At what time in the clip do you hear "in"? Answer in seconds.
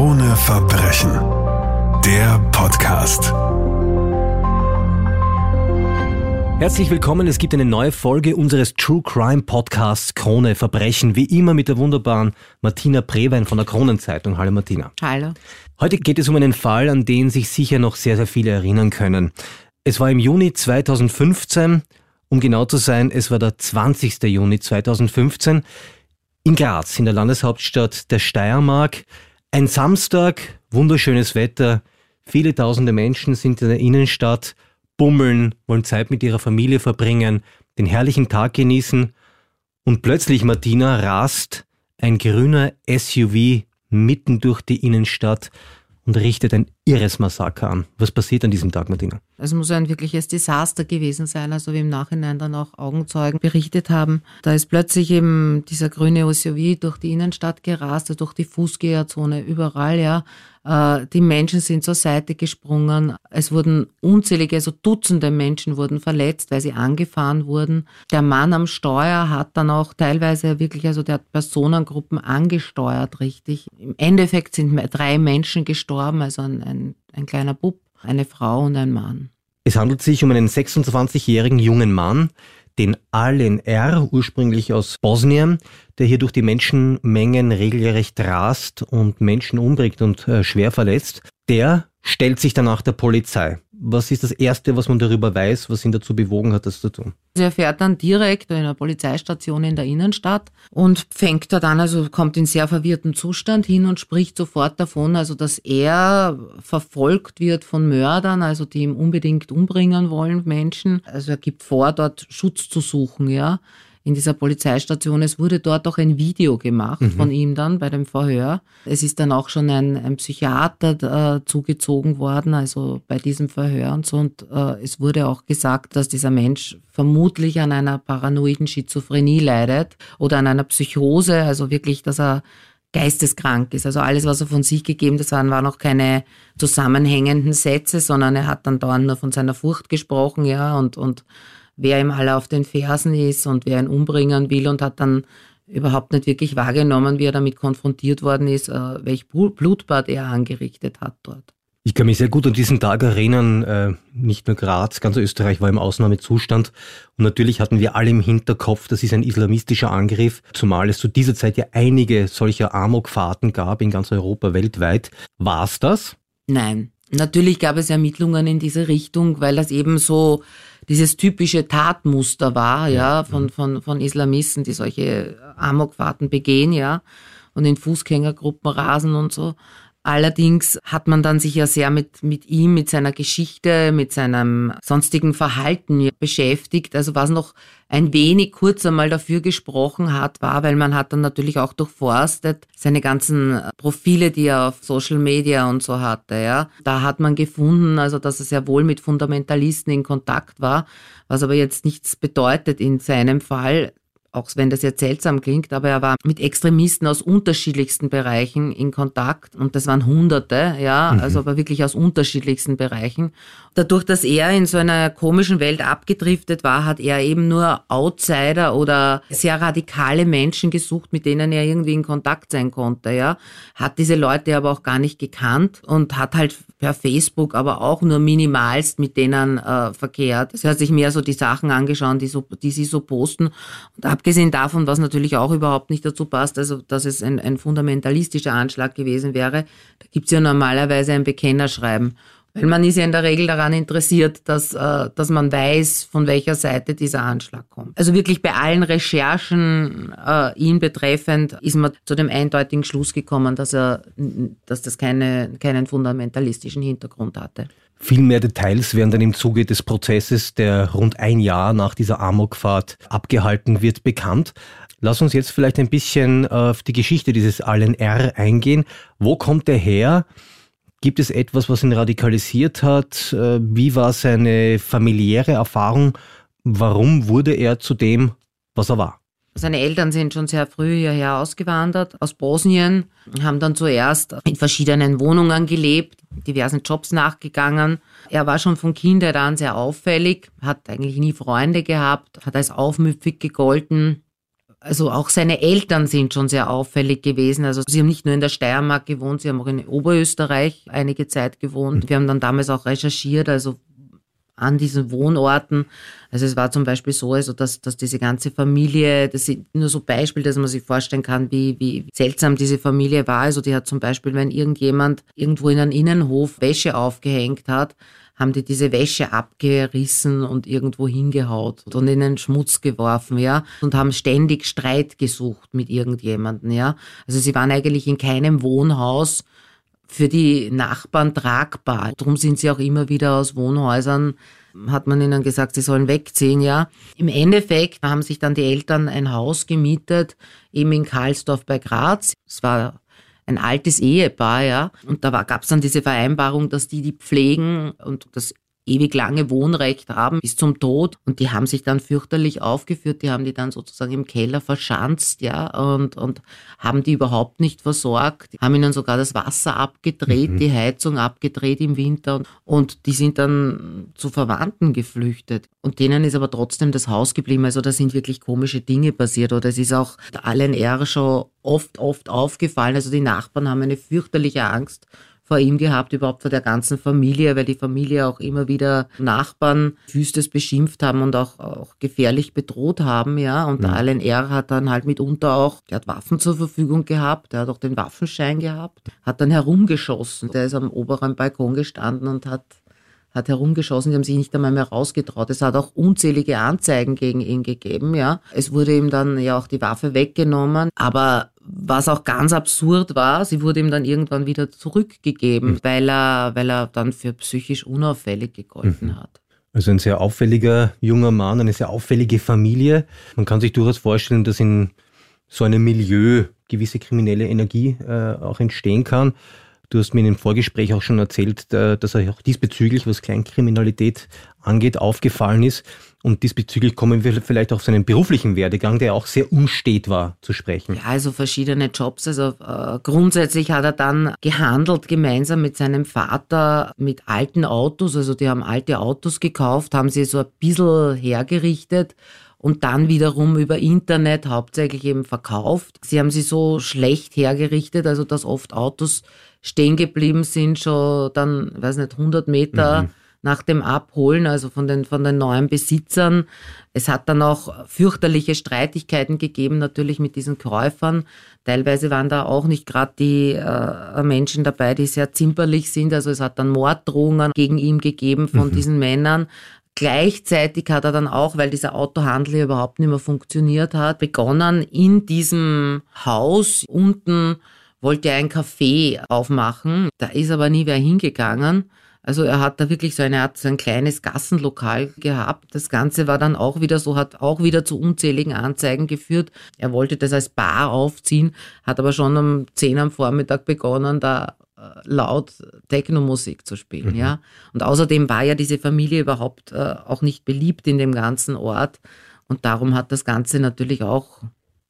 26.44-26.56, 26.98-27.04, 33.62-33.68, 98.50-98.58, 99.64-99.74, 102.36-102.44, 114.10-114.14, 163.80-163.90, 168.46-168.58, 177.64-177.76, 199.92-200.02, 202.80-203.00, 208.70-208.92, 214.50-214.66, 221.94-222.02, 243.04-243.12, 284.44-284.56, 298.32-298.40, 299.66-299.86, 315.68-315.78, 322.08-322.20, 328.06-328.16, 340.92-341.04, 414.58-414.90, 420.20-420.26, 474.80-475.26, 500.86-500.98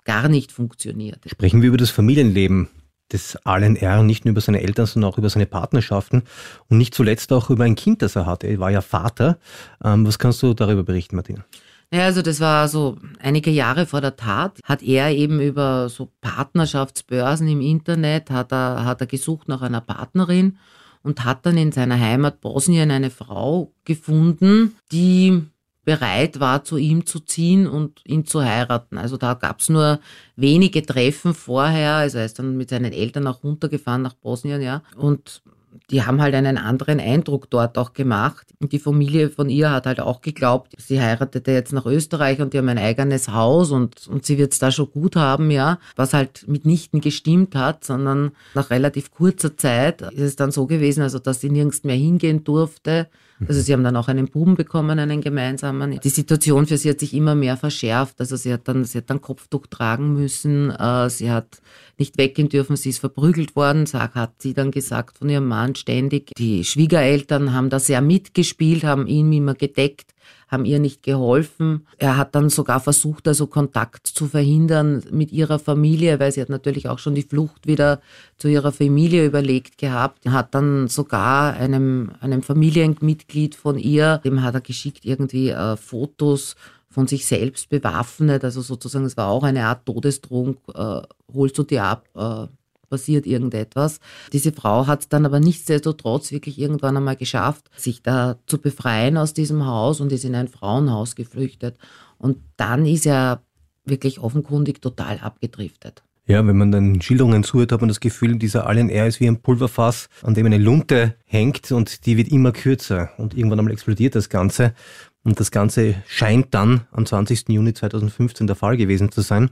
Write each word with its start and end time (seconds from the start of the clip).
gar 0.05 0.29
nicht 0.29 0.53
funktioniert. 0.53 1.19
Sprechen 1.27 1.63
wir 1.63 1.69
über 1.69 1.77
das 1.77 1.91
Familienleben 1.91 2.69
des 3.13 3.37
ALNR, 3.45 4.03
nicht 4.03 4.25
nur 4.25 4.31
über 4.31 4.41
seine 4.41 4.63
Eltern, 4.63 4.87
sondern 4.87 5.11
auch 5.11 5.19
über 5.19 5.29
seine 5.29 5.47
Partnerschaften 5.47 6.23
und 6.69 6.79
nicht 6.79 6.95
zuletzt 6.95 7.33
auch 7.33 7.51
über 7.51 7.65
ein 7.65 7.75
Kind, 7.75 8.03
das 8.03 8.17
er 8.17 8.27
hatte. 8.27 8.47
Er 8.47 8.59
war 8.61 8.71
ja 8.71 8.81
Vater. 8.81 9.39
Ähm, 9.83 10.07
was 10.07 10.19
kannst 10.19 10.43
du 10.43 10.55
darüber 10.55 10.85
berichten, 10.85 11.17
Martina? 11.17 11.45
Ja, 11.93 12.05
also 12.05 12.23
das 12.23 12.39
war 12.39 12.69
so 12.69 12.97
einige 13.19 13.51
Jahre 13.51 13.85
vor 13.85 14.01
der 14.01 14.15
Tat, 14.15 14.61
hat 14.63 14.81
er 14.83 15.11
eben 15.11 15.41
über 15.41 15.89
so 15.89 16.09
Partnerschaftsbörsen 16.21 17.49
im 17.49 17.61
Internet, 17.61 18.31
hat 18.31 18.53
er, 18.53 18.85
hat 18.85 19.01
er 19.01 19.09
gesucht 19.09 19.49
nach 19.49 19.61
einer 19.61 19.81
Partnerin 19.81 20.57
und 21.03 21.25
hat 21.25 21.45
dann 21.47 21.57
in 21.57 21.73
seiner 21.73 21.99
Heimat 21.99 22.41
Bosnien 22.41 22.93
eine 22.93 23.11
Frau 23.11 23.73
gefunden, 23.85 24.77
die 24.93 25.43
bereit 25.85 26.39
war, 26.39 26.63
zu 26.63 26.77
ihm 26.77 27.07
zu 27.07 27.19
ziehen 27.19 27.67
und 27.67 28.01
ihn 28.05 28.25
zu 28.25 28.45
heiraten. 28.45 28.97
Also 28.97 29.17
da 29.17 29.35
gab 29.35 29.59
es 29.59 29.69
nur 29.69 29.99
wenige 30.37 30.87
Treffen 30.87 31.35
vorher. 31.35 31.95
Also 31.95 32.19
er 32.19 32.27
ist 32.27 32.39
dann 32.39 32.57
mit 32.57 32.71
seinen 32.71 32.93
Eltern 32.93 33.27
auch 33.27 33.43
runtergefahren 33.43 34.03
nach 34.03 34.15
Bosnien, 34.15 34.63
ja. 34.63 34.83
Und 34.97 35.43
die 35.91 36.05
haben 36.05 36.21
halt 36.21 36.35
einen 36.35 36.59
anderen 36.59 37.01
Eindruck 37.01 37.51
dort 37.51 37.79
auch 37.79 37.93
gemacht. 37.93 38.47
Und 38.61 38.73
die 38.73 38.79
Familie 38.79 39.31
von 39.31 39.49
ihr 39.49 39.71
hat 39.71 39.87
halt 39.87 40.01
auch 40.01 40.21
geglaubt, 40.21 40.75
sie 40.79 41.01
heiratete 41.01 41.53
jetzt 41.53 41.73
nach 41.73 41.87
Österreich 41.87 42.41
und 42.41 42.53
die 42.53 42.59
haben 42.59 42.69
ein 42.69 42.79
eigenes 42.79 43.29
Haus 43.29 43.71
und, 43.71 44.07
und 44.09 44.25
sie 44.25 44.39
wird 44.39 44.53
es 44.53 44.59
da 44.59 44.71
schon 44.71 44.91
gut 44.91 45.17
haben, 45.17 45.51
ja. 45.51 45.79
Was 45.97 46.13
halt 46.13 46.47
mitnichten 46.49 47.01
gestimmt 47.01 47.55
hat, 47.55 47.85
sondern 47.85 48.33
nach 48.55 48.71
relativ 48.71 49.11
kurzer 49.11 49.57
Zeit 49.57 50.03
ist 50.03 50.21
es 50.21 50.37
dann 50.37 50.51
so 50.51 50.67
gewesen, 50.67 51.03
also 51.03 51.19
dass 51.19 51.41
sie 51.41 51.51
nirgends 51.51 51.85
mehr 51.85 51.97
hingehen 51.97 52.45
durfte 52.45 53.09
also 53.49 53.61
sie 53.61 53.73
haben 53.73 53.85
dann 53.85 53.97
auch 53.97 54.09
einen 54.09 54.29
Buben 54.29 54.55
bekommen, 54.55 54.99
einen 54.99 55.21
gemeinsamen. 55.21 55.99
Die 56.01 56.09
Situation 56.09 56.67
für 56.67 56.77
sie 56.77 56.91
hat 56.91 57.01
sich 57.01 57.15
immer 57.15 57.35
mehr 57.35 57.57
verschärft. 57.57 58.21
Also 58.21 58.37
sie 58.37 58.53
hat 58.53 58.69
dann, 58.69 58.85
sie 58.85 58.99
hat 58.99 59.09
dann 59.09 59.23
Kopftuch 59.23 59.67
tragen 59.67 60.13
müssen. 60.13 60.71
Äh, 60.71 61.09
sie 61.09 61.31
hat 61.31 61.61
nicht 62.01 62.19
weggehen 62.19 62.49
dürfen. 62.49 62.75
Sie 62.75 62.91
ist 62.91 62.99
verprügelt 62.99 63.55
worden, 63.55 63.87
hat 63.93 64.33
sie 64.39 64.55
dann 64.55 64.73
gesagt 64.73 65.19
von 65.19 65.29
ihrem 65.29 65.47
Mann 65.47 65.77
ständig. 65.77 66.33
Die 66.37 66.65
Schwiegereltern 66.65 67.53
haben 67.53 67.71
da 67.71 67.79
sehr 67.79 68.01
mitgespielt, 68.01 68.83
haben 68.83 69.07
ihn 69.07 69.33
immer 69.33 69.55
gedeckt 69.55 70.15
haben 70.51 70.65
ihr 70.65 70.81
nicht 70.81 71.05
geholfen. 71.05 71.87
Er 71.97 72.17
hat 72.17 72.35
dann 72.35 72.51
sogar 72.51 72.81
versucht, 72.81 73.29
also 73.29 73.47
Kontakt 73.47 74.09
zu 74.09 74.27
verhindern 74.27 75.03
mit 75.11 75.31
ihrer 75.31 75.61
Familie, 75.61 76.19
weil 76.19 76.33
sie 76.33 76.41
hat 76.41 76.49
natürlich 76.49 76.89
auch 76.89 76.99
schon 76.99 77.15
die 77.15 77.23
Flucht 77.23 77.69
wieder 77.69 78.01
zu 78.37 78.49
ihrer 78.49 78.73
Familie 78.73 79.25
überlegt 79.25 79.79
gehabt. 79.79 80.27
Hat 80.29 80.55
dann 80.55 80.89
sogar 80.89 81.55
einem, 81.55 82.11
einem 82.21 82.43
Familienmitglied 82.43 83.55
von 83.55 83.79
ihr, 83.79 84.19
dem 84.25 84.43
hat 84.43 84.55
er 84.55 84.61
geschickt 84.61 85.05
irgendwie 85.05 85.51
äh, 85.51 85.77
Fotos 85.77 86.57
von 86.91 87.07
sich 87.07 87.27
selbst 87.27 87.69
bewaffnet, 87.69 88.45
also 88.45 88.61
sozusagen, 88.61 89.05
es 89.05 89.17
war 89.17 89.29
auch 89.29 89.45
eine 89.45 89.65
Art 89.65 89.87
Todesdrohung, 89.87 90.57
äh, 90.75 91.03
holst 91.33 91.57
du 91.57 91.63
dir 91.63 91.85
ab, 91.85 92.09
äh, 92.17 92.47
passiert 92.89 93.27
irgendetwas. 93.27 94.01
Diese 94.33 94.53
Frau 94.53 94.87
hat 94.89 95.03
es 95.03 95.09
dann 95.09 95.25
aber 95.25 95.39
nichtsdestotrotz 95.39 96.33
wirklich 96.33 96.59
irgendwann 96.59 96.97
einmal 96.97 97.17
geschafft, 97.17 97.71
sich 97.77 98.03
da 98.03 98.37
zu 98.47 98.59
befreien 98.59 99.17
aus 99.17 99.33
diesem 99.33 99.65
Haus 99.65 100.01
und 100.01 100.11
ist 100.11 100.25
in 100.25 100.35
ein 100.35 100.49
Frauenhaus 100.49 101.15
geflüchtet. 101.15 101.79
Und 102.19 102.39
dann 102.57 102.85
ist 102.85 103.07
er 103.07 103.43
wirklich 103.85 104.19
offenkundig 104.19 104.83
total 104.83 105.19
abgedriftet. 105.21 106.03
Ja, 106.27 106.47
wenn 106.47 106.59
man 106.59 106.71
den 106.71 107.03
Schilderungen 107.03 107.43
zuhört, 107.43 107.73
hat 107.73 107.81
man 107.81 107.89
das 107.89 107.99
Gefühl, 107.99 108.37
dieser 108.37 108.67
Alien 108.69 108.89
Air 108.89 109.09
ist 109.09 109.19
wie 109.19 109.27
ein 109.27 109.41
Pulverfass, 109.41 110.09
an 110.23 110.35
dem 110.35 110.47
eine 110.47 110.59
Lunte 110.59 111.17
hängt 111.25 111.73
und 111.73 112.07
die 112.07 112.17
wird 112.17 112.29
immer 112.29 112.53
kürzer 112.53 113.11
und 113.17 113.35
irgendwann 113.35 113.59
einmal 113.59 113.73
explodiert 113.73 114.15
das 114.15 114.29
Ganze. 114.29 114.75
Und 115.23 115.39
das 115.39 115.51
Ganze 115.51 116.03
scheint 116.07 116.55
dann 116.55 116.83
am 116.93 117.05
20. 117.05 117.49
Juni 117.49 117.75
2015 117.75 118.47
der 118.47 118.57
Fall 118.57 118.77
gewesen 118.77 119.13
zu 119.13 119.21
sein. 119.21 119.51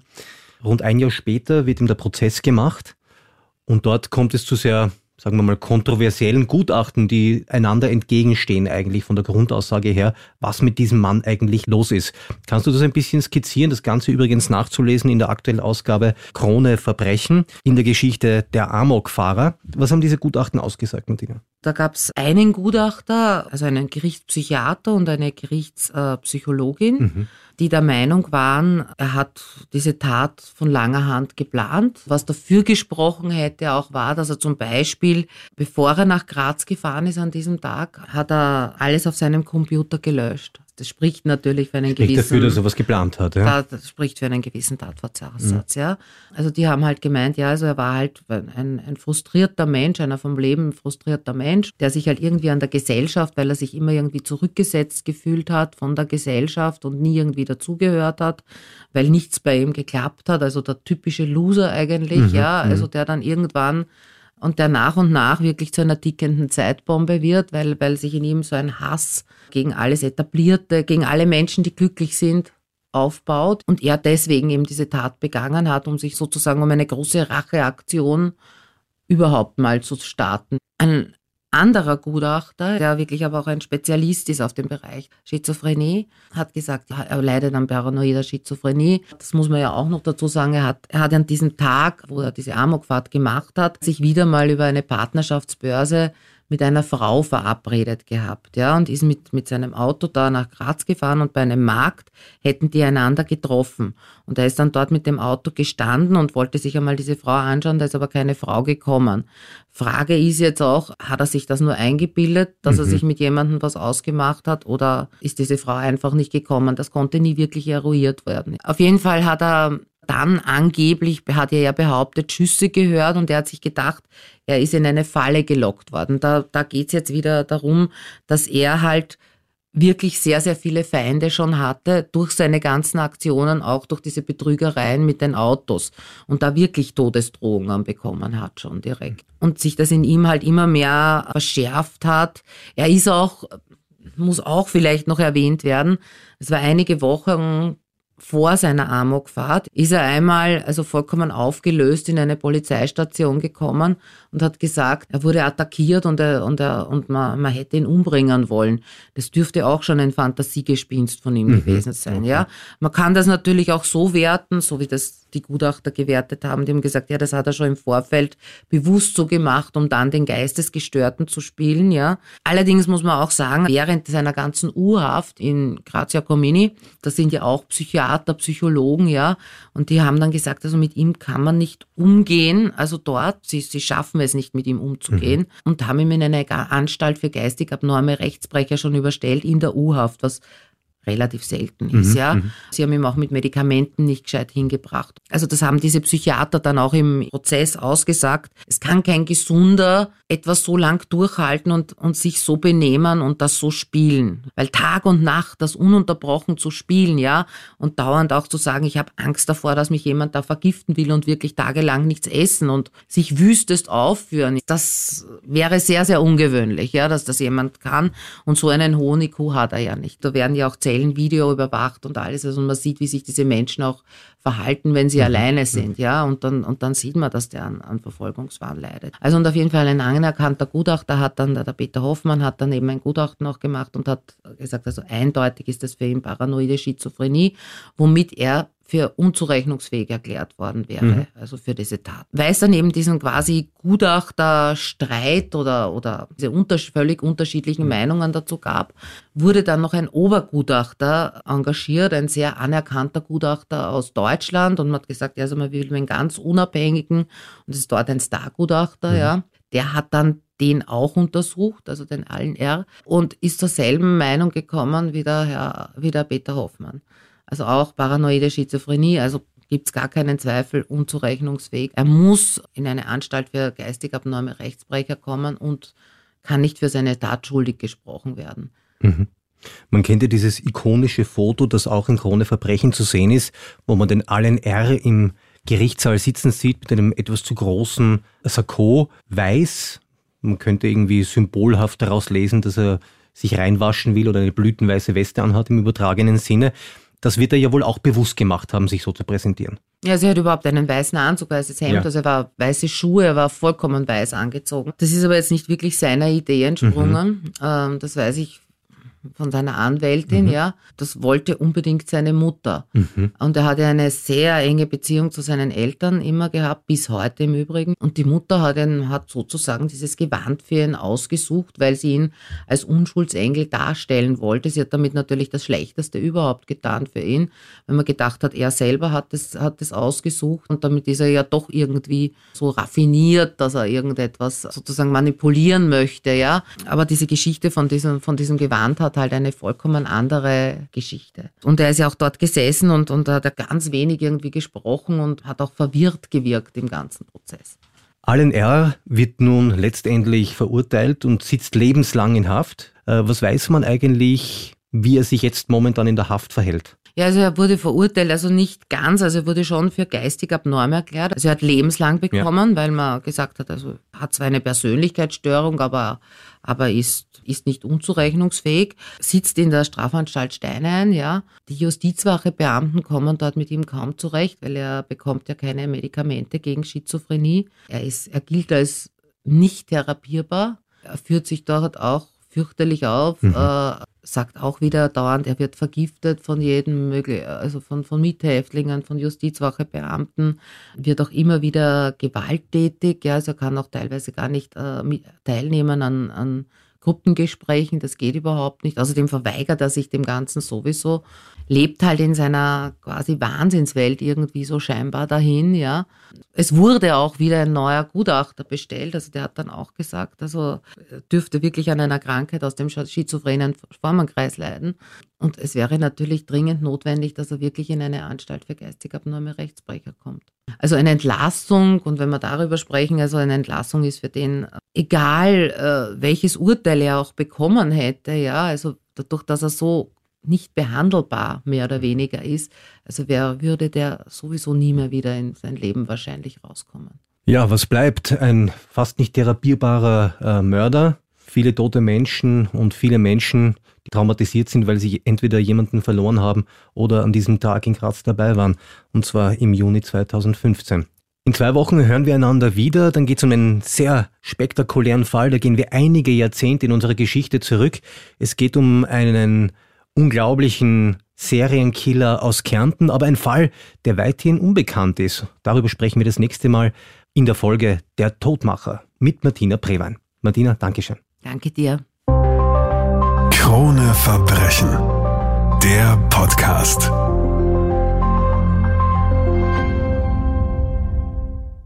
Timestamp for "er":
28.99-29.15, 34.31-34.38, 35.99-36.05, 38.31-38.77, 42.56-42.64, 47.66-47.76, 53.50-53.56, 73.83-73.99, 86.90-87.23, 90.55-90.64, 90.88-91.00, 92.21-92.33, 104.38-104.47, 111.21-111.26, 112.81-112.87, 119.43-119.81, 121.53-121.61, 123.31-123.38, 124.47-124.59, 128.47-128.83, 142.77-142.88, 149.93-150.03, 155.11-155.23, 156.21-156.45, 156.61-156.89, 167.47-167.52, 219.73-219.79, 238.33-238.69, 271.95-272.05, 292.78-293.00, 297.53-297.59, 302.21-302.25, 303.25-303.37, 313.57-313.65, 328.55-328.71, 331.21-331.29, 333.75-333.87, 341.81-341.91, 355.17-355.25, 357.41-357.57, 359.41-359.47, 361.49-361.53, 374.77-375.03, 377.89-378.05, 378.29-378.43, 381.03-381.19, 385.47-385.59, 393.52-393.57, 399.80-399.91, 417.53-417.61, 427.03-427.19, 429.63-429.71